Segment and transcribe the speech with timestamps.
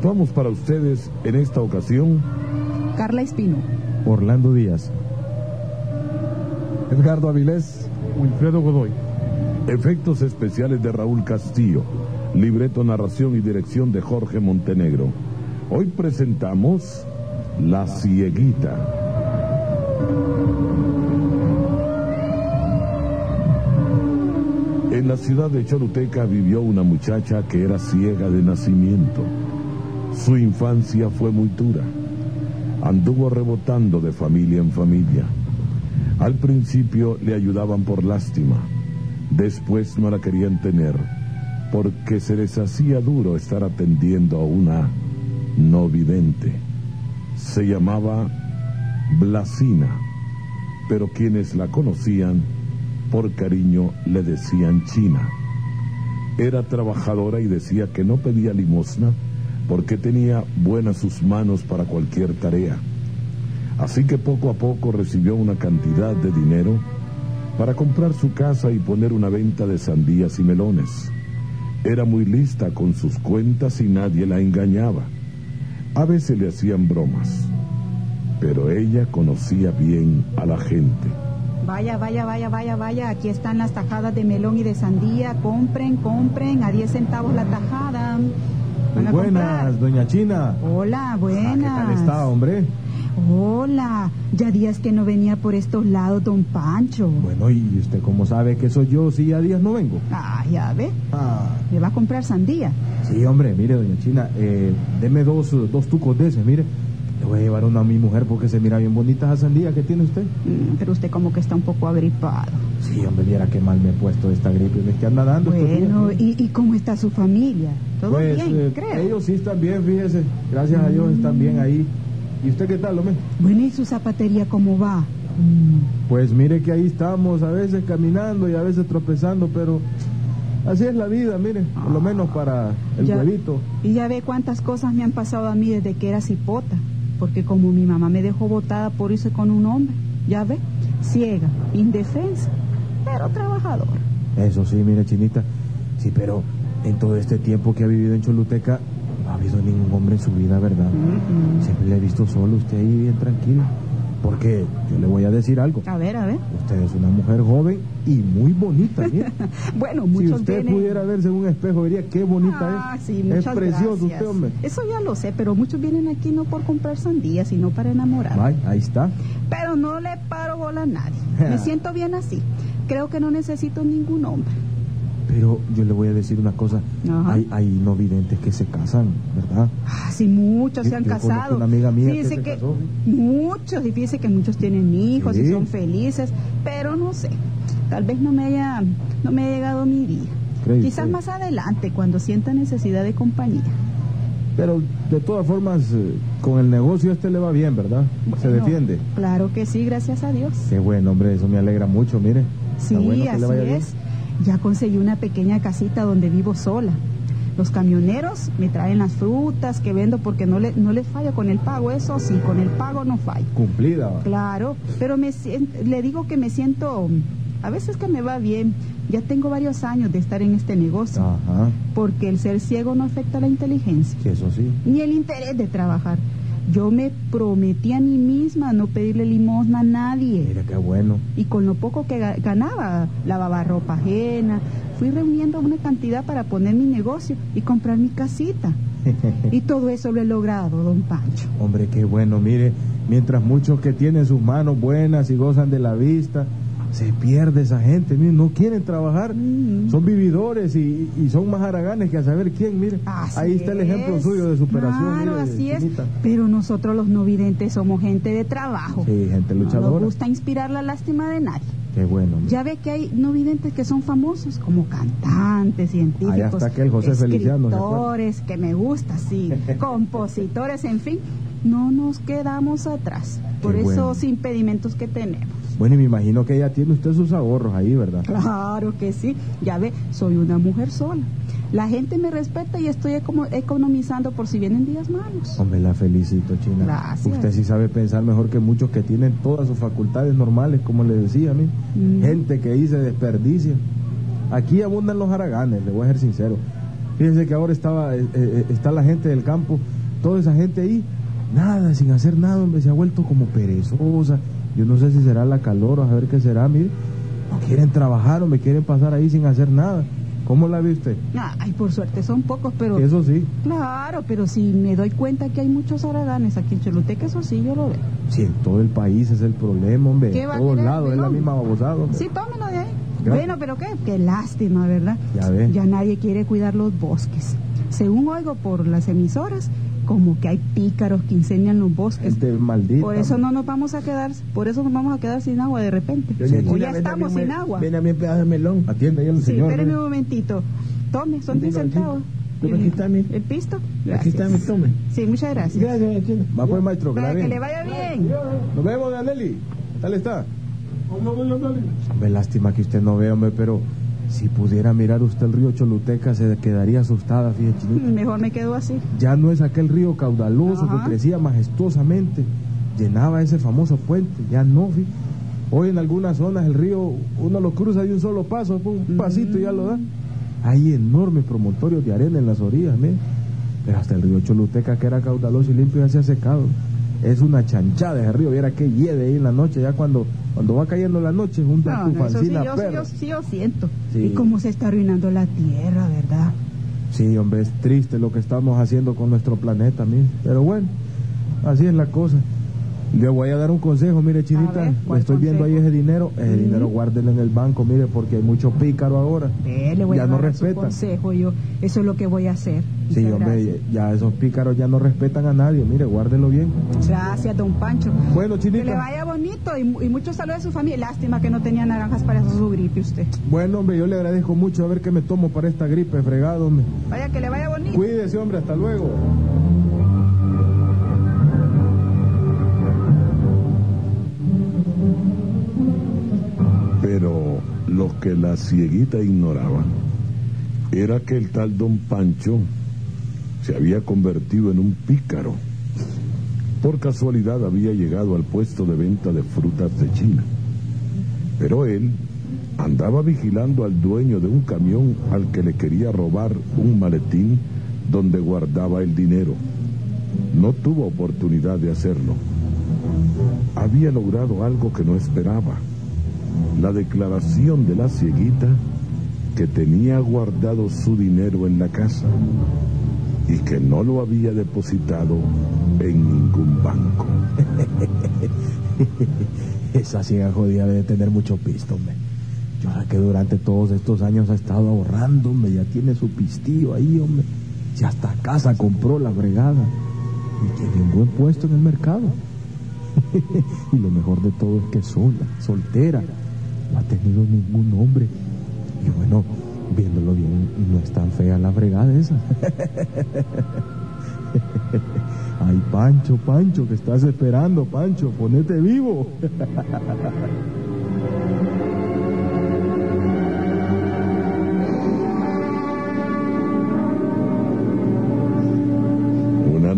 [0.00, 2.22] Actuamos para ustedes en esta ocasión
[2.96, 3.58] Carla Espino.
[4.06, 4.90] Orlando Díaz,
[6.90, 7.86] Edgardo Avilés,
[8.18, 8.92] Wilfredo Godoy.
[9.68, 11.82] Efectos especiales de Raúl Castillo.
[12.34, 15.08] Libreto, narración y dirección de Jorge Montenegro.
[15.68, 17.04] Hoy presentamos
[17.60, 18.78] La Cieguita.
[24.92, 29.24] En la ciudad de Choluteca vivió una muchacha que era ciega de nacimiento.
[30.14, 31.84] Su infancia fue muy dura.
[32.82, 35.24] Anduvo rebotando de familia en familia.
[36.18, 38.56] Al principio le ayudaban por lástima.
[39.30, 40.96] Después no la querían tener
[41.72, 44.88] porque se les hacía duro estar atendiendo a una
[45.56, 46.52] no vidente.
[47.36, 48.28] Se llamaba
[49.18, 49.96] Blasina,
[50.88, 52.42] pero quienes la conocían
[53.10, 55.28] por cariño le decían China.
[56.38, 59.12] Era trabajadora y decía que no pedía limosna
[59.70, 62.76] porque tenía buenas sus manos para cualquier tarea.
[63.78, 66.80] Así que poco a poco recibió una cantidad de dinero
[67.56, 71.12] para comprar su casa y poner una venta de sandías y melones.
[71.84, 75.04] Era muy lista con sus cuentas y nadie la engañaba.
[75.94, 77.46] A veces le hacían bromas,
[78.40, 81.06] pero ella conocía bien a la gente.
[81.64, 83.08] Vaya, vaya, vaya, vaya, vaya.
[83.08, 85.34] Aquí están las tajadas de melón y de sandía.
[85.34, 86.64] Compren, compren.
[86.64, 88.18] A 10 centavos la tajada.
[88.94, 90.54] Muy buenas, doña China.
[90.62, 91.46] Hola, buenas.
[91.46, 92.64] Ah, ¿Qué tal está, hombre?
[93.28, 94.10] Hola.
[94.32, 97.08] Ya días que no venía por estos lados, don Pancho.
[97.08, 99.98] Bueno, ¿y usted cómo sabe que soy yo si a días no vengo?
[100.12, 100.90] Ah, ya ve.
[101.12, 101.48] Ah.
[101.70, 102.72] ¿Me va a comprar sandía?
[103.04, 106.64] Sí, hombre, mire, doña China, eh, deme dos, dos tucos de ese, mire.
[107.20, 109.72] Le voy a llevar una a mi mujer porque se mira bien bonita esa sandía
[109.72, 110.22] que tiene usted.
[110.22, 112.50] Mm, pero usted como que está un poco agripado.
[112.80, 114.80] Sí, hombre, viera qué mal me he puesto de esta gripe.
[114.82, 116.10] Me que anda dando Bueno.
[116.12, 117.70] ¿y, ¿y cómo está su familia?
[118.00, 118.94] ¿Todo Pues, bien, eh, creo?
[119.02, 120.22] ellos sí están bien, fíjese.
[120.50, 121.86] Gracias a Dios están bien ahí.
[122.42, 123.14] ¿Y usted qué tal, hombre?
[123.38, 125.04] Bueno, ¿y su zapatería cómo va?
[126.08, 129.80] Pues mire que ahí estamos, a veces caminando y a veces tropezando, pero
[130.66, 133.58] así es la vida, mire, por lo menos para el Ya- huevito.
[133.82, 136.76] Y ya ve cuántas cosas me han pasado a mí desde que era cipota.
[137.20, 139.94] Porque como mi mamá me dejó botada por irse con un hombre,
[140.26, 140.58] ya ve,
[141.02, 142.48] ciega, indefensa,
[143.04, 143.88] pero trabajador.
[144.38, 145.44] Eso sí, mire, Chinita,
[145.98, 146.42] sí, pero
[146.82, 148.80] en todo este tiempo que ha vivido en Choluteca,
[149.24, 150.90] no ha habido ningún hombre en su vida, ¿verdad?
[151.60, 153.62] Siempre le he visto solo, usted ahí bien tranquilo.
[154.22, 155.82] Porque yo le voy a decir algo.
[155.86, 156.36] A ver, a ver.
[156.60, 159.32] Usted es una mujer joven y muy bonita, mire.
[159.78, 163.02] Bueno, si muchos usted vienen- pudiera verse en un espejo, vería qué bonita Ah, es.
[163.04, 164.12] sí, es muchas precioso gracias.
[164.12, 164.50] usted, hombre.
[164.62, 168.38] Eso ya lo sé, pero muchos vienen aquí no por comprar sandías, sino para enamorar.
[168.38, 169.08] Ay, ahí está.
[169.48, 171.18] Pero no le paro bola a nadie.
[171.38, 172.42] Me siento bien así.
[172.88, 174.52] Creo que no necesito ningún hombre.
[175.32, 176.80] Pero yo le voy a decir una cosa.
[177.08, 177.32] Ajá.
[177.34, 179.06] Hay, hay no videntes que se casan,
[179.36, 179.68] ¿verdad?
[179.86, 181.56] Ah, sí, muchos Yo- se han casado.
[181.56, 182.74] una amiga mía que Fíjese se que casó.
[183.06, 186.30] muchos, y fíjese que muchos tienen hijos y son felices,
[186.64, 187.30] pero no sé.
[187.88, 188.82] Tal vez no me haya,
[189.22, 190.28] no me ha llegado mi día.
[190.64, 193.62] ¿Cree Quizás más adelante, cuando sienta necesidad de compañía.
[194.56, 198.04] Pero de todas formas, eh, con el negocio este le va bien, ¿verdad?
[198.42, 198.98] se defiende.
[199.14, 200.52] Claro que sí, gracias a Dios.
[200.68, 202.42] Qué bueno, hombre, eso me alegra mucho, mire.
[202.78, 203.80] Sí, bueno así bien.
[204.44, 206.92] Ya conseguí una pequeña casita donde vivo sola.
[207.58, 211.50] Los camioneros me traen las frutas que vendo porque no, le, no les fallo con
[211.50, 213.44] el pago, eso sí, con el pago no fallo.
[213.54, 214.10] Cumplida.
[214.22, 215.30] Claro, pero me,
[215.84, 217.08] le digo que me siento,
[217.62, 218.74] a veces que me va bien.
[219.10, 223.02] Ya tengo varios años de estar en este negocio, Ajá, porque el ser ciego no
[223.02, 224.70] afecta la inteligencia, sí, eso sí.
[224.84, 226.16] ni el interés de trabajar.
[226.72, 230.44] Yo me prometí a mí misma no pedirle limosna a nadie.
[230.48, 231.18] Mire qué bueno.
[231.36, 234.60] Y con lo poco que ga- ganaba, lavaba ropa ajena,
[234.98, 238.72] fui reuniendo una cantidad para poner mi negocio y comprar mi casita.
[239.50, 241.48] Y todo eso lo he logrado, don Pancho.
[241.58, 242.38] Hombre, qué bueno.
[242.40, 242.72] Mire,
[243.08, 246.46] mientras muchos que tienen sus manos buenas y gozan de la vista,
[246.92, 248.16] se pierde esa gente.
[248.16, 249.30] Mire, no quieren trabajar.
[249.90, 252.78] Son vividores y, y son más haraganes que a saber quién.
[252.80, 254.22] Mire, Así ahí está el ejemplo es.
[254.22, 255.14] suyo de superación.
[255.22, 255.84] Claro, mire, así es.
[256.22, 259.04] Pero nosotros los no videntes somos gente de trabajo.
[259.06, 259.90] Sí, gente No luchadora.
[259.94, 261.66] nos gusta inspirar la lástima de nadie.
[261.94, 262.36] Qué bueno.
[262.36, 262.48] mire.
[262.50, 266.90] Ya ve que hay no videntes que son famosos, como cantantes, científicos, Ahí está aquel
[266.90, 271.18] José escritores, que me gusta, sí, compositores, en fin.
[271.64, 274.12] No nos quedamos atrás por Qué bueno.
[274.22, 275.48] impedimentos que tenemos.
[275.80, 278.22] Bueno, y me imagino que ya tiene usted sus ahorros ahí, ¿verdad?
[278.24, 279.34] Claro que sí.
[279.62, 281.22] Ya ve, soy una mujer sola.
[281.72, 285.58] La gente me respeta y estoy econo- economizando por si vienen días malos.
[285.58, 286.84] Hombre, la felicito, China.
[286.84, 287.34] Gracias.
[287.34, 291.14] Usted sí sabe pensar mejor que muchos que tienen todas sus facultades normales, como le
[291.14, 291.66] decía a mí.
[291.94, 292.20] Mm.
[292.22, 293.72] Gente que dice desperdicia.
[294.50, 296.56] Aquí abundan los haraganes, le voy a ser sincero.
[297.16, 299.78] Fíjense que ahora estaba, eh, eh, está la gente del campo,
[300.22, 301.02] toda esa gente ahí,
[301.54, 304.38] nada, sin hacer nada, hombre, se ha vuelto como perezosa.
[304.76, 306.90] Yo no sé si será la calor o a ver qué será, mire.
[307.50, 310.04] No quieren trabajar o me quieren pasar ahí sin hacer nada.
[310.46, 311.16] ¿Cómo la ve usted?
[311.60, 312.98] Ay, por suerte son pocos, pero...
[312.98, 313.44] Eso sí.
[313.62, 317.62] Claro, pero si me doy cuenta que hay muchos haraganes aquí en Choluteca, eso sí,
[317.62, 317.98] yo lo veo.
[318.30, 320.32] Si en todo el país es el problema, hombre.
[320.32, 322.18] ¿Qué En todos lados es la misma babosada, hombre.
[322.18, 322.88] Sí, tómelo de ahí.
[323.24, 325.16] Bueno, pero qué, qué lástima, ¿verdad?
[325.36, 325.70] Ya ve.
[325.72, 327.54] Ya nadie quiere cuidar los bosques.
[327.90, 329.70] Según oigo por las emisoras,
[330.06, 332.34] como que hay pícaros que incendian los bosques.
[332.34, 333.02] Gente maldita.
[333.02, 335.82] Por eso no nos vamos a quedar, por eso nos vamos a quedar sin agua
[335.82, 336.34] de repente.
[336.68, 337.78] O ya estamos sin agua.
[337.80, 338.84] Ven a mi pedazo de melón.
[338.86, 339.70] Atiende ahí al Sí, señor.
[339.70, 339.98] espéreme mire.
[339.98, 340.62] un momentito.
[341.12, 341.92] Tome, son 10 Digo, aquí.
[341.92, 342.22] centavos.
[342.60, 343.26] Pero aquí está, mire.
[343.36, 343.78] ¿El pisto?
[344.14, 344.88] Aquí está mi tome.
[345.12, 345.82] Sí, muchas gracias.
[345.82, 346.22] Gracias.
[346.58, 348.28] Va pues, maestro, que Para que le vaya bien.
[348.76, 349.48] Nos vemos, Danelli.
[349.48, 350.44] ¿Qué tal está?
[351.10, 353.80] Hombre, lástima que usted no ve, hombre, pero
[354.30, 357.86] si pudiera mirar usted el río Choluteca se quedaría asustada, fíjate.
[357.86, 358.94] Mejor me quedo así.
[359.18, 360.98] Ya no es aquel río caudaloso Ajá.
[361.04, 362.44] que crecía majestuosamente,
[362.98, 365.12] llenaba ese famoso puente, ya no, fíjate.
[365.72, 369.58] Hoy en algunas zonas el río uno lo cruza de un solo paso, un pasito
[369.58, 369.98] y ya lo da.
[370.64, 373.14] Hay enormes promontorios de arena en las orillas, mire.
[373.86, 376.62] Pero hasta el río Choluteca, que era caudaloso y limpio, ya se ha secado.
[377.22, 380.74] Es una chanchada ese río, viera que hiede ahí en la noche, ya cuando, cuando
[380.74, 383.26] va cayendo la noche, junto a No, tu no, eso sí yo, sí, yo, sí
[383.26, 383.90] yo siento.
[384.12, 384.26] Sí.
[384.26, 386.52] Y cómo se está arruinando la tierra, ¿verdad?
[387.12, 390.24] Sí, hombre, es triste lo que estamos haciendo con nuestro planeta, mire.
[390.44, 390.86] Pero bueno,
[391.64, 392.36] así es la cosa.
[393.12, 394.72] Le voy a dar un consejo, mire, Chinita.
[394.82, 396.30] ver, le ¿cuál estoy viendo ahí ese dinero.
[396.36, 396.56] Ese Ujú.
[396.60, 399.50] dinero guárdelo en el banco, mire, porque hay mucho pícaro ahora.
[399.64, 400.74] Ve, le voy ya a no respetan.
[400.76, 401.52] consejo yo.
[401.82, 402.82] Eso es lo que voy a hacer.
[403.10, 403.92] Sí, Muchas hombre, gracias.
[403.92, 405.84] ya esos pícaros ya no respetan a nadie.
[405.84, 406.68] Mire, guárdelo bien.
[407.08, 408.12] Gracias, don Pancho.
[408.32, 408.96] Bueno, Que le Chinita.
[408.96, 410.98] vaya bonito y, y muchos saludos a su familia.
[410.98, 413.26] Lástima que no tenía naranjas para su gripe usted.
[413.50, 416.68] Bueno, hombre, yo le agradezco mucho a ver qué me tomo para esta gripe, fregado,
[416.68, 416.84] hombre.
[417.10, 417.96] Vaya, que le vaya bonito.
[417.96, 419.10] Cuídese, hombre, hasta luego.
[428.20, 429.82] Que la cieguita ignoraba
[430.92, 432.58] era que el tal don Pancho
[433.62, 435.54] se había convertido en un pícaro.
[436.82, 440.42] Por casualidad había llegado al puesto de venta de frutas de China.
[441.58, 442.10] Pero él
[442.78, 447.58] andaba vigilando al dueño de un camión al que le quería robar un maletín
[448.10, 449.54] donde guardaba el dinero.
[450.54, 452.34] No tuvo oportunidad de hacerlo.
[453.76, 455.78] Había logrado algo que no esperaba
[456.80, 458.68] la declaración de la cieguita
[459.56, 462.26] que tenía guardado su dinero en la casa
[463.48, 465.36] y que no lo había depositado
[465.98, 467.26] en ningún banco.
[469.94, 472.14] Esa ciega jodida debe tener mucho pisto, hombre.
[472.82, 475.72] Yo sé que durante todos estos años ha estado ahorrando, hombre.
[475.72, 477.44] Ya tiene su pistillo ahí, hombre.
[477.94, 479.84] Si hasta casa compró la bregada.
[480.64, 482.22] Y tiene un buen puesto en el mercado.
[483.92, 486.22] y lo mejor de todo es que sola, soltera.
[486.92, 488.26] No ha tenido ningún hombre.
[489.04, 489.44] Y bueno,
[489.96, 492.34] viéndolo bien, no es tan fea la bregada esa.
[495.60, 499.26] Ay, Pancho, Pancho, que estás esperando, Pancho, ponete vivo.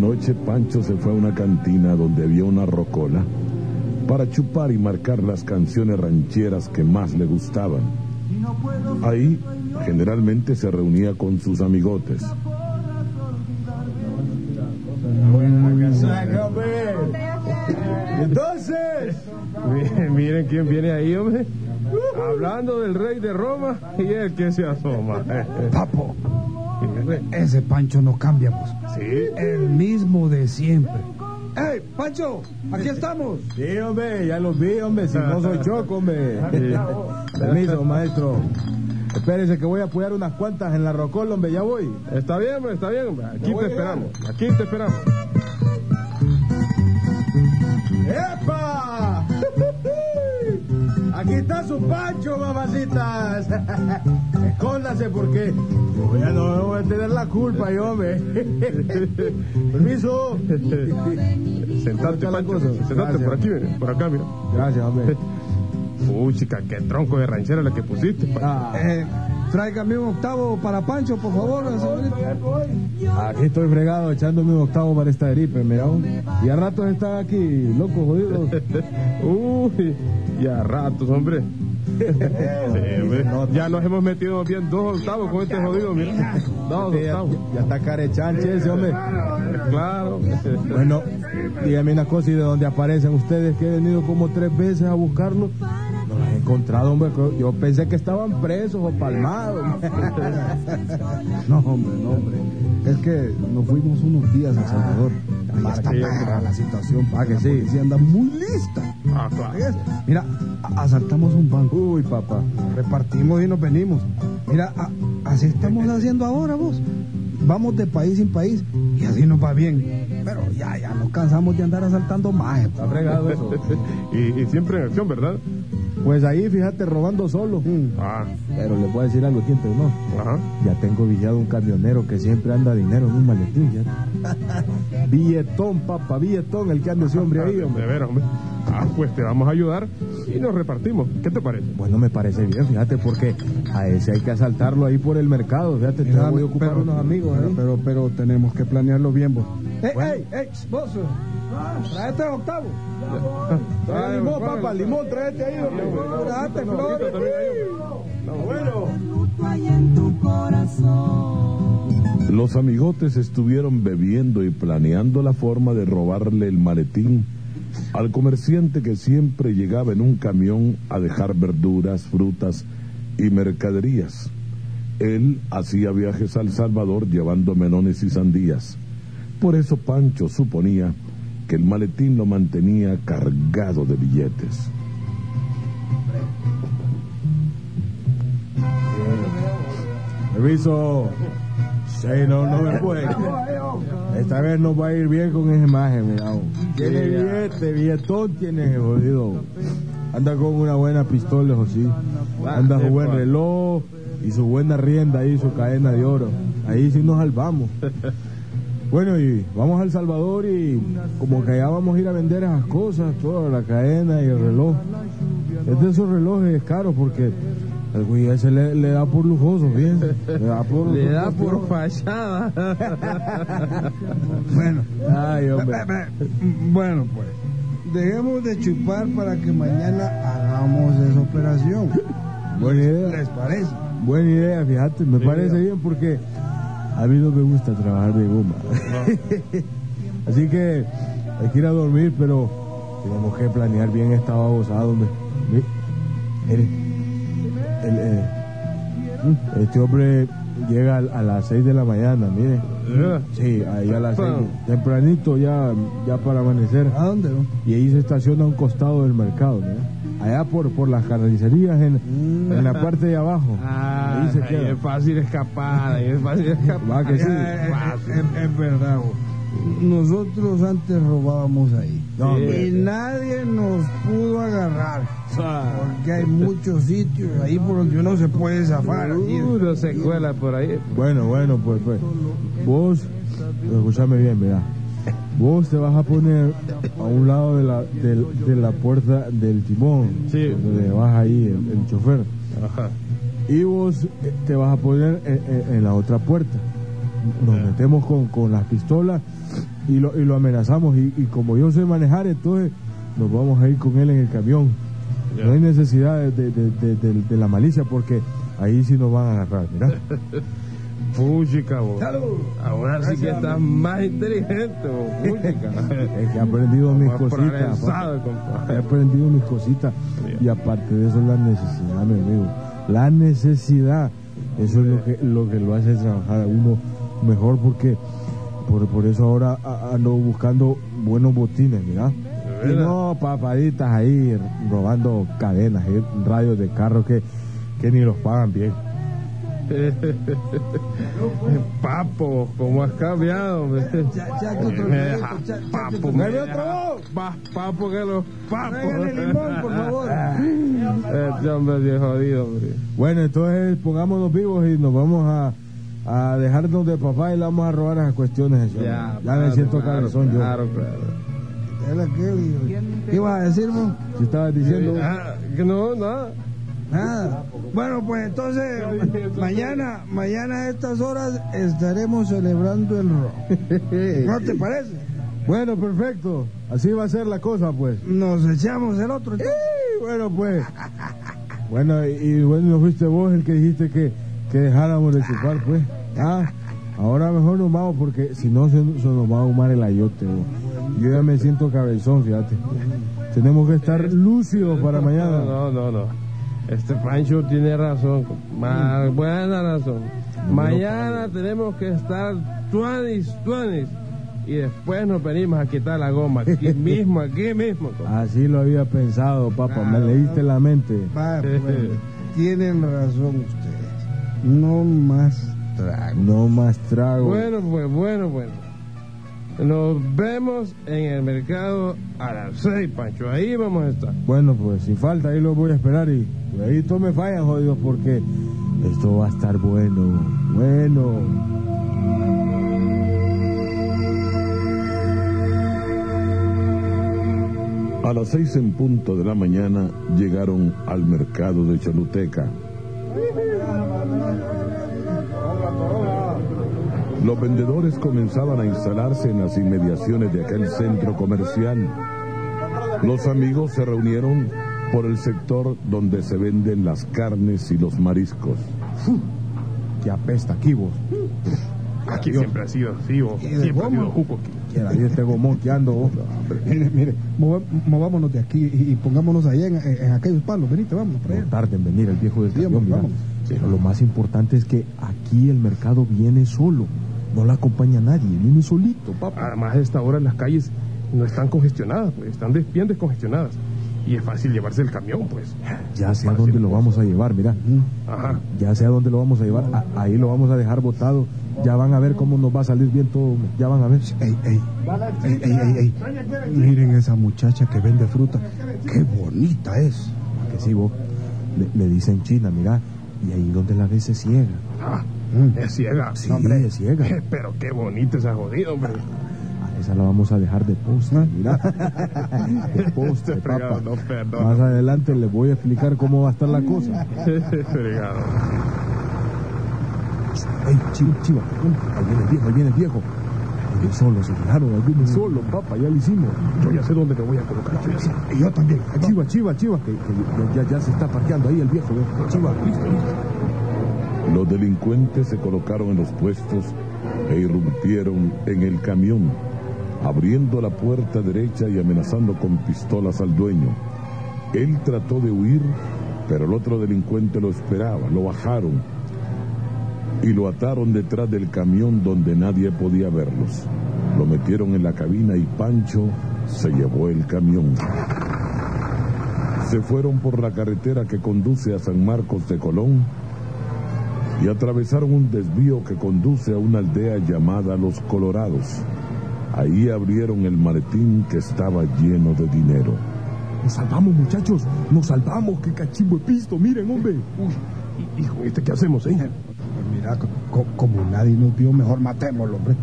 [0.03, 3.23] noche Pancho se fue a una cantina donde había una rocola
[4.07, 7.81] para chupar y marcar las canciones rancheras que más le gustaban.
[9.03, 9.39] Ahí
[9.85, 12.23] generalmente se reunía con sus amigotes.
[18.21, 19.15] Entonces,
[20.11, 21.45] miren quién viene ahí, hombre.
[22.17, 25.23] Hablando del rey de Roma y el que se asoma.
[25.71, 26.15] Papo,
[27.31, 28.71] ese Pancho no cambia, pues.
[28.95, 29.25] Sí.
[29.37, 31.01] El mismo de siempre.
[31.55, 32.41] ¡Ey, Pancho!
[32.71, 33.39] ¡Aquí estamos!
[33.55, 35.07] Sí, hombre, ya los vi, hombre.
[35.07, 36.39] Si no soy choco, hombre.
[37.39, 38.37] Permiso, maestro.
[39.15, 41.51] Espérese que voy a apoyar unas cuantas en la rocola, hombre.
[41.51, 41.93] Ya voy.
[42.11, 43.25] Está bien, hombre, está bien, hombre.
[43.27, 44.07] Aquí te esperamos.
[44.27, 44.95] Aquí te esperamos.
[48.07, 49.27] ¡Epa!
[51.13, 53.47] Aquí está su Pancho, mamacitas.
[54.47, 55.53] Escóndase porque
[55.95, 58.15] yo ya no voy a tener la culpa, yo, hombre.
[59.71, 60.37] Permiso.
[61.83, 62.59] Sentate, Pancho.
[62.87, 64.23] Sentate por aquí, mire, por acá, mira.
[64.53, 65.15] Gracias, hombre.
[66.13, 68.27] Uy, chica, qué tronco de ranchera la que pusiste.
[68.27, 68.77] Pancho.
[68.77, 69.05] Eh,
[69.51, 71.65] tráigame un octavo para Pancho, por favor.
[73.19, 75.85] Aquí estoy fregado echándome un octavo para esta gripe, mira.
[76.43, 78.49] Y a ratos están aquí, locos, jodidos.
[79.23, 79.95] Uy,
[80.39, 81.43] y a ratos, hombre.
[81.99, 83.53] Sí.
[83.53, 86.35] Ya nos hemos metido bien dos octavos con este jodido, mira.
[86.69, 87.37] Dos octavos.
[87.53, 88.91] Ya, está carechanche ese, hombre.
[89.69, 90.19] Claro.
[90.69, 91.01] Bueno,
[91.65, 94.93] dígame una cosa, ¿y de dónde aparecen ustedes que he venido como tres veces a
[94.93, 95.51] buscarlos?
[95.59, 97.09] No los he encontrado, hombre.
[97.39, 99.63] Yo pensé que estaban presos o palmados.
[101.47, 102.37] No, hombre, no, hombre.
[102.85, 105.11] Es que nos fuimos unos días a Salvador.
[105.55, 107.47] Ahí está sí, perra la situación, Ah, que la sí.
[107.49, 108.95] policía anda muy lista.
[109.15, 109.75] Ah, claro.
[110.07, 110.25] Mira,
[110.75, 111.75] asaltamos un banco.
[111.75, 112.41] Uy, papá.
[112.75, 114.01] Repartimos y nos venimos.
[114.47, 114.73] Mira,
[115.25, 116.81] así estamos haciendo ahora vos.
[117.45, 118.63] Vamos de país en país
[118.97, 120.23] y así nos va bien.
[120.23, 122.61] Pero ya, ya nos cansamos de andar asaltando más.
[122.61, 123.51] Está fregado eso.
[124.13, 125.35] y, y siempre en acción, ¿verdad?
[126.03, 127.61] Pues ahí, fíjate, robando solo.
[127.97, 128.25] Ah.
[128.55, 129.91] Pero le puedo decir algo aquí entre no.
[130.19, 130.37] Ajá.
[130.65, 133.71] Ya tengo vigilado un camionero que siempre anda dinero en un maletín.
[133.71, 135.05] Ya.
[135.09, 137.83] billetón, papá, billetón, el que anda ese hombre ahí, hombre.
[137.83, 138.23] De veras, hombre.
[138.67, 139.87] Ah, pues te vamos a ayudar
[140.33, 141.07] y nos repartimos.
[141.21, 141.65] ¿Qué te parece?
[141.77, 143.35] Bueno, me parece bien, fíjate, porque
[143.73, 145.77] a ese hay que asaltarlo ahí por el mercado.
[145.77, 147.53] Fíjate, te voy a ocupar pero- unos amigos pero, ahí.
[147.55, 149.45] pero, pero tenemos que planearlo bien vos.
[149.83, 150.13] ¡Ey, Bueno.
[150.13, 150.47] ey, ey!
[150.71, 150.89] ¡Vos!
[151.93, 152.65] ¡Tráete octavo!
[153.85, 155.83] Trae limón, papá, limón, tráete ahí, hombre.
[156.25, 156.91] Tráete, No, Flor.
[156.91, 157.47] ahorita también ahí,
[158.31, 158.45] hombre.
[158.45, 158.87] bueno.
[162.29, 167.25] Los amigotes estuvieron bebiendo y planeando la forma de robarle el maletín
[167.93, 172.65] al comerciante que siempre llegaba en un camión a dejar verduras, frutas
[173.17, 174.29] y mercaderías.
[174.99, 178.77] Él hacía viajes al Salvador llevando melones y sandías.
[179.43, 180.93] Por eso Pancho suponía
[181.49, 184.69] que el maletín lo mantenía cargado de billetes.
[190.33, 191.09] Permiso.
[191.89, 193.05] Sí, no, no me puede.
[194.17, 196.35] Esta vez nos va a ir bien con esa imagen, mira.
[196.77, 199.43] Tiene billete, billetón tiene, jodido.
[200.13, 201.85] Anda con una buena pistola, sí.
[202.47, 203.83] Anda su buen reloj
[204.25, 206.29] y su buena rienda ahí, su cadena de oro.
[206.65, 207.69] Ahí sí nos salvamos.
[208.93, 210.79] Bueno, y vamos a El Salvador y
[211.17, 214.37] como que allá vamos a ir a vender esas cosas, toda la cadena y el
[214.37, 214.75] reloj.
[215.67, 217.31] Es de esos relojes caros porque
[217.95, 219.99] el güey ese le, le da por lujoso, bien.
[220.27, 222.53] Le da por, Le da por fachada.
[224.53, 225.75] Bueno, Ay, hombre.
[226.71, 227.29] Bueno, pues,
[227.95, 231.89] dejemos de chupar para que mañana hagamos esa operación.
[232.59, 233.07] Buena idea.
[233.07, 233.71] ¿Les parece?
[234.05, 236.19] Buena idea, fíjate, me parece bien porque
[236.97, 238.55] a mí no me gusta trabajar de goma.
[240.27, 240.85] Así que
[241.41, 242.49] hay que ir a dormir, pero
[243.03, 244.85] tenemos que planear bien esta babosada.
[244.93, 245.05] Mi-
[246.47, 246.67] Mire,
[247.83, 248.23] el, eh,
[249.61, 250.27] este hombre
[250.69, 252.59] llega a, las 6 de la mañana, mire.
[253.33, 254.27] Sí, ahí a las 6,
[254.67, 255.71] tempranito ya,
[256.05, 256.87] ya para amanecer.
[256.97, 257.29] ¿A dónde?
[257.29, 257.45] no?
[257.65, 259.92] Y ahí se estaciona a un costado del mercado, ¿no?
[260.23, 261.99] Allá por, por las carnicerías en,
[262.49, 263.57] en la parte de abajo.
[263.61, 264.69] ahí se queda.
[264.69, 266.89] es fácil escapar, ahí es fácil escapar.
[266.89, 267.25] Va que sí.
[267.27, 267.71] Eh,
[268.07, 268.99] es, es verdad.
[269.81, 272.01] Nosotros antes robábamos ahí.
[272.17, 275.01] No, y nadie nos pudo agarrar.
[275.35, 279.11] Porque hay muchos sitios ahí por donde uno se puede zafar.
[279.11, 280.79] Uno se cuela por ahí.
[280.95, 281.99] Bueno, bueno, pues, pues.
[282.65, 283.05] Vos,
[283.63, 284.61] escúchame bien, mira.
[285.39, 286.53] Vos te vas a poner
[286.99, 290.09] a un lado de la, de la puerta del timón.
[290.31, 290.47] Sí.
[290.49, 292.21] Donde vas ahí, el, el chofer.
[292.63, 292.89] Ajá.
[293.49, 296.57] Y vos eh, te vas a poner en, en- en la otra puerta.
[297.45, 299.21] Nos metemos con, con las pistolas
[299.87, 300.95] y lo, y lo amenazamos.
[300.97, 302.71] Y, y como yo sé manejar, entonces
[303.17, 304.69] nos vamos a ir con él en el camión.
[305.43, 308.21] No hay necesidad de, de- de- de- de- de la malicia porque
[308.59, 309.93] ahí sí nos van a agarrar, mira.
[311.15, 311.99] Puchica, vos.
[311.99, 312.37] Salud.
[312.63, 315.09] Ahora sí que estás más inteligente, vos.
[315.33, 317.79] Es que he aprendido mis cositas.
[317.79, 318.73] compadre.
[318.73, 319.93] He aprendido mis cositas.
[320.39, 322.47] Y aparte de eso, la necesidad, mi amigo.
[322.87, 324.11] La necesidad.
[324.59, 326.77] Eso es lo que, lo que lo hace trabajar a uno
[327.25, 327.97] mejor porque
[328.67, 329.57] por, por eso ahora
[329.91, 332.11] ando buscando buenos botines, mira.
[332.63, 334.37] Y no papaditas ahí
[334.69, 337.21] robando cadenas, y radios de carro que,
[337.81, 338.71] que ni los pagan bien.
[341.81, 343.65] Papo, ¿cómo has cambiado?
[343.65, 346.45] otro Me deja chacho, papo, otro me traguito.
[346.45, 348.69] deja más papo que los papos.
[348.79, 350.11] Tráigale limón, por favor.
[351.35, 352.73] Este hombre es bien jodido, hombre.
[352.97, 355.53] Bueno, entonces pongámonos vivos y nos vamos a,
[356.05, 358.71] a dejarnos de papá y le vamos a robar esas cuestiones.
[358.71, 358.85] señor.
[358.85, 360.37] Ya, me claro, siento claro, cabezón yo.
[360.39, 361.23] Claro, claro.
[363.09, 363.91] ¿Qué ibas a decir, vos?
[364.17, 364.95] Si estabas diciendo.
[365.01, 366.31] Ah, que no, nada.
[366.93, 367.43] Nada.
[367.73, 368.83] Bueno, pues entonces,
[369.37, 373.33] mañana, mañana a estas horas estaremos celebrando el rock.
[374.25, 374.91] ¿No te parece?
[375.47, 376.47] Bueno, perfecto.
[376.69, 378.01] Así va a ser la cosa, pues.
[378.03, 379.35] Nos echamos el otro.
[379.35, 380.63] Y bueno, pues.
[381.69, 384.13] Bueno, y, y bueno, no fuiste vos el que dijiste que,
[384.51, 385.81] que dejáramos de chupar, pues.
[386.17, 386.51] Ah,
[386.97, 390.25] ahora mejor nos vamos porque si no se, se nos va a ahumar el ayote.
[390.25, 390.45] vos.
[391.01, 392.55] Yo ya me siento cabezón, fíjate.
[393.33, 395.39] Tenemos que estar lúcidos para mañana.
[395.43, 396.22] No, no, no.
[396.67, 398.25] Este Pancho tiene razón.
[398.57, 400.01] Más buena razón.
[400.49, 402.35] Mañana tenemos que estar
[402.71, 403.87] tuanis, tuanis.
[404.45, 406.41] Y después nos venimos a quitar la goma.
[406.41, 407.91] Aquí mismo, aquí mismo.
[408.07, 409.83] Así lo había pensado, papá.
[409.83, 411.07] Me leíste la mente.
[411.17, 411.61] Va, pues,
[412.35, 414.43] tienen razón ustedes.
[414.43, 416.21] No más trago.
[416.21, 417.27] No más trago.
[417.27, 418.62] Bueno, pues, bueno, bueno.
[419.59, 423.29] Nos vemos en el mercado a las seis, Pancho.
[423.29, 424.13] Ahí vamos a estar.
[424.25, 428.21] Bueno, pues sin falta, ahí lo voy a esperar y cuidadito me fallan, jodidos, porque
[428.91, 430.19] esto va a estar bueno.
[430.53, 431.21] Bueno.
[438.03, 442.51] A las seis en punto de la mañana llegaron al mercado de Choluteca.
[447.23, 451.87] Los vendedores comenzaban a instalarse en las inmediaciones de aquel centro comercial.
[453.01, 454.49] Los amigos se reunieron
[454.91, 458.57] por el sector donde se venden las carnes y los mariscos.
[460.03, 460.91] Que apesta aquí vos.
[462.07, 463.41] Aquí siempre ha sido así, vos.
[463.41, 464.79] ¿Y de Siempre ha sido juco aquí.
[464.79, 466.11] Ahí este gomón que ando vos.
[466.65, 467.15] Mire, mire,
[467.87, 470.69] movámonos de aquí y, y pongámonos allá en, en- en aquellos palos.
[470.69, 471.03] Venite, para
[471.35, 471.43] allá.
[471.43, 472.97] No tarde en venir el viejo del Sí, camión, vamos, mira.
[472.97, 473.11] vamos.
[473.47, 476.85] Pero lo más importante es que aquí el mercado viene solo.
[477.35, 479.47] No lo acompaña nadie, viene solito, papá.
[479.47, 480.69] Además, a esta hora las calles
[481.13, 482.31] no están congestionadas, pues.
[482.31, 483.51] Están des- bien descongestionadas.
[484.05, 485.55] Y es fácil llevarse el camión, pues.
[485.95, 487.55] Ya sé a dónde lo vamos a llevar, mira.
[488.07, 488.39] Ajá.
[488.59, 489.63] Ya sé a dónde lo vamos a llevar.
[489.73, 491.25] A- ahí lo vamos a dejar botado.
[491.63, 493.35] Ya van a ver cómo nos va a salir bien todo.
[493.57, 494.01] Ya van a ver.
[494.19, 494.59] Ey, ey,
[495.23, 495.93] ey, ey, ey, ey.
[496.53, 498.39] Miren esa muchacha que vende fruta.
[498.91, 500.09] Qué bonita es.
[500.51, 500.91] Que sí, vos.
[501.57, 502.81] Le, le dicen China, mira.
[503.25, 504.47] Y ahí donde la ves se ciega.
[505.35, 506.11] Ah, es ciega.
[506.15, 507.05] Sí, es ciega.
[507.29, 508.93] Pero qué bonita esa jodida, hombre.
[508.93, 511.57] A esa la vamos a dejar de postre, mira.
[512.75, 513.35] de postre,
[513.83, 514.43] no, perdón.
[514.43, 517.05] Más adelante les voy a explicar cómo va a estar la cosa.
[517.71, 518.19] Fregado.
[520.67, 521.41] Ey, chiva, chiva.
[521.95, 523.01] Ahí viene el viejo, ahí viene el viejo.
[523.79, 526.29] Viene solo, se fijaron, solo, papá, ya lo hicimos.
[526.63, 527.73] Yo ya sé dónde me voy a colocar.
[527.83, 528.11] Yo ya sé.
[528.33, 528.79] Y yo también.
[529.01, 531.89] Chiva, chiva, chiva, que, que ya, ya- se está parqueando ahí el viejo.
[532.29, 533.13] Chiva, listo, listo.
[534.33, 536.65] Los delincuentes se colocaron en los puestos
[537.29, 539.31] e irrumpieron en el camión,
[540.03, 543.75] abriendo la puerta derecha y amenazando con pistolas al dueño.
[544.53, 545.61] Él trató de huir,
[546.27, 548.81] pero el otro delincuente lo esperaba, lo bajaron
[550.23, 553.67] y lo ataron detrás del camión donde nadie podía verlos.
[554.17, 556.07] Lo metieron en la cabina y Pancho
[556.47, 557.75] se llevó el camión.
[559.69, 563.05] Se fueron por la carretera que conduce a San Marcos de Colón
[564.43, 568.81] y atravesaron un desvío que conduce a una aldea llamada Los Colorados.
[569.55, 572.93] Ahí abrieron el maletín que estaba lleno de dinero.
[573.63, 574.65] Nos salvamos, muchachos.
[574.91, 575.59] Nos salvamos.
[575.61, 576.57] Qué cachimbo he visto.
[576.57, 577.13] Miren, hombre.
[577.13, 579.15] Uy, hijo, ¿este qué hacemos, eh?
[579.15, 582.75] Pues mira, co- co- como nadie nos vio, mejor matémoslo, hombre.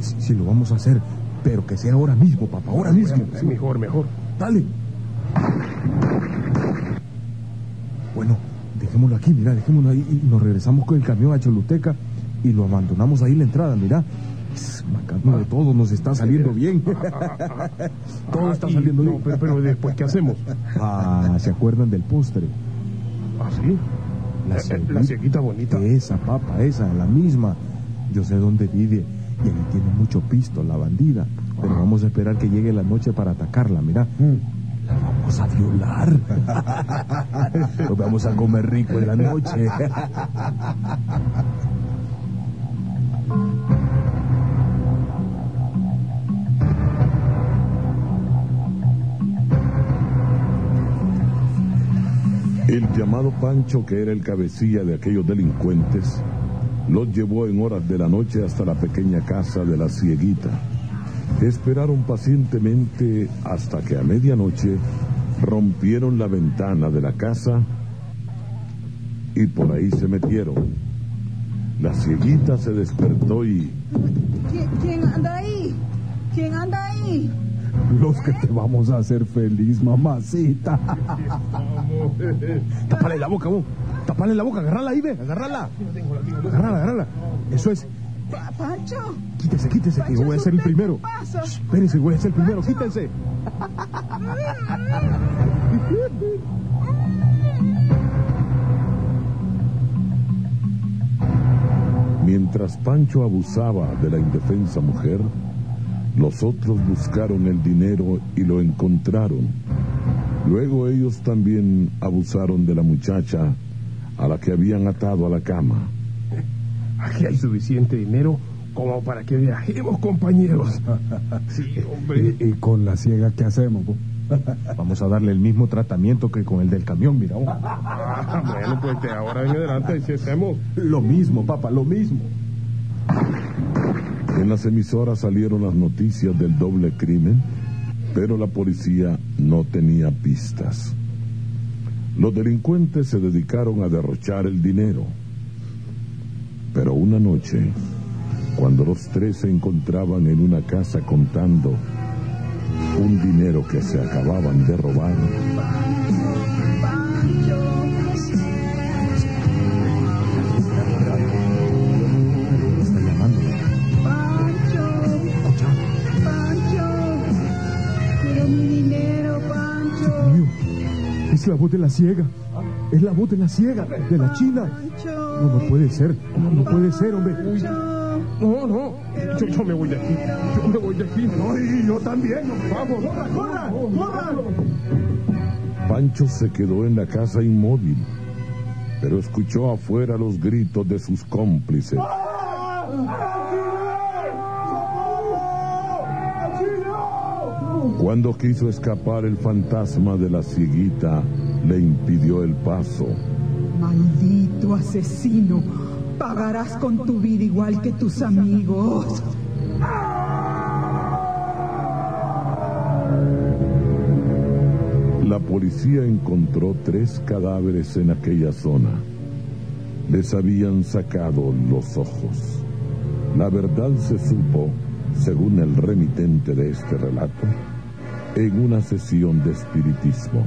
[0.00, 1.00] Sí, sí, lo vamos a hacer.
[1.44, 2.70] Pero que sea ahora mismo, papá.
[2.70, 3.22] Ahora mismo.
[3.38, 4.06] Sí, mejor, mejor.
[4.38, 4.64] Dale.
[8.14, 8.36] Bueno,
[8.94, 11.96] dejémoslo aquí, mira, dejémoslo ahí y nos regresamos con el camión a Choluteca
[12.44, 14.04] y lo abandonamos ahí en la entrada, mira.
[14.92, 16.80] Macabro, de todo nos está saliendo bien.
[18.30, 19.20] todo está saliendo bien.
[19.24, 20.36] Pero, pero después, ¿qué hacemos?
[20.80, 22.46] Ah, ¿se acuerdan del postre?
[23.40, 23.76] ¿Ah, sí?
[24.48, 25.76] La, Eh, eh, la cieguita bonita.
[25.80, 27.56] Esa, papa, esa, la misma.
[28.12, 29.04] Yo sé dónde vive
[29.44, 31.26] y ahí tiene mucho pisto la bandida.
[31.60, 34.06] Pero vamos a esperar que llegue la noche para atacarla, mira.
[34.86, 36.12] La vamos a violar.
[37.88, 39.66] Nos vamos a comer rico en la noche.
[52.68, 56.22] El llamado Pancho, que era el cabecilla de aquellos delincuentes,
[56.88, 60.50] los llevó en horas de la noche hasta la pequeña casa de la cieguita.
[61.40, 64.76] Esperaron pacientemente hasta que a medianoche
[65.40, 67.62] rompieron la ventana de la casa
[69.34, 70.54] y por ahí se metieron.
[71.80, 73.70] La cieguita se despertó y
[74.50, 75.74] ¿Quién, quién anda ahí?
[76.34, 77.30] ¿Quién anda ahí?
[78.00, 80.78] Los que te vamos a hacer feliz, mamacita.
[82.88, 83.64] Tapale la boca, vos.
[84.06, 85.68] Tapale la boca, agarrala ahí, ve, agarrala.
[86.44, 87.06] Agarrala, agarrala.
[87.50, 87.86] Eso es.
[88.34, 89.14] Pa- Pancho.
[89.38, 90.98] Quítese, quítese, que yo voy a ser el primero.
[91.42, 93.08] Espérense, voy a ser el primero, quítense.
[102.24, 105.20] Mientras Pancho abusaba de la indefensa mujer,
[106.16, 109.48] los otros buscaron el dinero y lo encontraron.
[110.48, 113.54] Luego ellos también abusaron de la muchacha
[114.16, 115.88] a la que habían atado a la cama.
[117.04, 118.38] Aquí hay suficiente dinero
[118.72, 120.80] como para que viajemos, compañeros.
[121.48, 122.36] Sí, hombre.
[122.40, 123.84] ¿Y, y con la ciega qué hacemos?
[123.84, 123.96] po?
[124.76, 127.36] Vamos a darle el mismo tratamiento que con el del camión, mira.
[127.36, 127.44] oh.
[127.48, 130.56] Ah, bueno, pues de ahora en adelante, si hacemos.
[130.76, 132.20] Lo mismo, papá, lo mismo.
[134.38, 137.42] En las emisoras salieron las noticias del doble crimen,
[138.14, 140.94] pero la policía no tenía pistas.
[142.18, 145.04] Los delincuentes se dedicaron a derrochar el dinero.
[146.74, 147.72] Pero una noche,
[148.56, 151.72] cuando los tres se encontraban en una casa contando
[153.00, 155.14] un dinero que se acababan de robar,
[162.82, 163.40] Está llamando.
[164.02, 164.84] Pancho.
[166.24, 166.84] Pancho.
[168.22, 170.30] Quiero mi dinero, Pancho.
[170.32, 170.46] Mío,
[171.32, 172.26] es la voz de la ciega.
[172.94, 174.70] Es la voz de la ciega, de la china.
[175.04, 176.14] No, no puede ser.
[176.38, 177.34] No, no puede ser, hombre.
[178.40, 178.94] No, no.
[179.36, 180.16] Yo, yo me voy de aquí.
[180.54, 181.26] Yo me voy de aquí.
[181.26, 182.42] No, y yo también.
[182.72, 183.04] Vamos.
[183.04, 184.34] ¡Corra, corra!
[185.88, 187.96] Pancho se quedó en la casa inmóvil,
[189.00, 191.98] pero escuchó afuera los gritos de sus cómplices.
[197.98, 201.24] Cuando quiso escapar el fantasma de la cieguita,
[201.66, 203.06] le impidió el paso.
[203.80, 205.62] Maldito asesino.
[206.18, 209.22] Pagarás con tu vida igual que tus amigos.
[215.26, 218.90] La policía encontró tres cadáveres en aquella zona.
[220.10, 222.60] Les habían sacado los ojos.
[223.36, 224.70] La verdad se supo,
[225.18, 227.46] según el remitente de este relato,
[228.36, 230.46] en una sesión de espiritismo.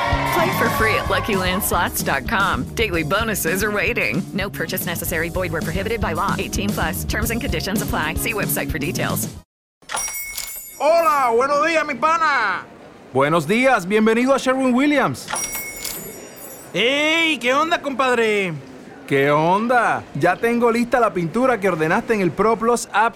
[0.33, 2.75] Play for free at LuckyLandSlots.com.
[2.75, 4.21] Daily bonuses are waiting.
[4.33, 5.29] No purchase necessary.
[5.29, 6.35] Void where prohibited by law.
[6.37, 7.03] 18 plus.
[7.03, 8.15] Terms and conditions apply.
[8.15, 9.27] See website for details.
[10.79, 12.65] Hola, buenos días, mi pana.
[13.13, 15.27] Buenos días, bienvenido a Sherwin Williams.
[16.73, 17.37] ¡Ey!
[17.37, 18.53] ¿Qué onda, compadre?
[19.05, 20.03] ¿Qué onda?
[20.15, 23.15] Ya tengo lista la pintura que ordenaste en el ProPlus app.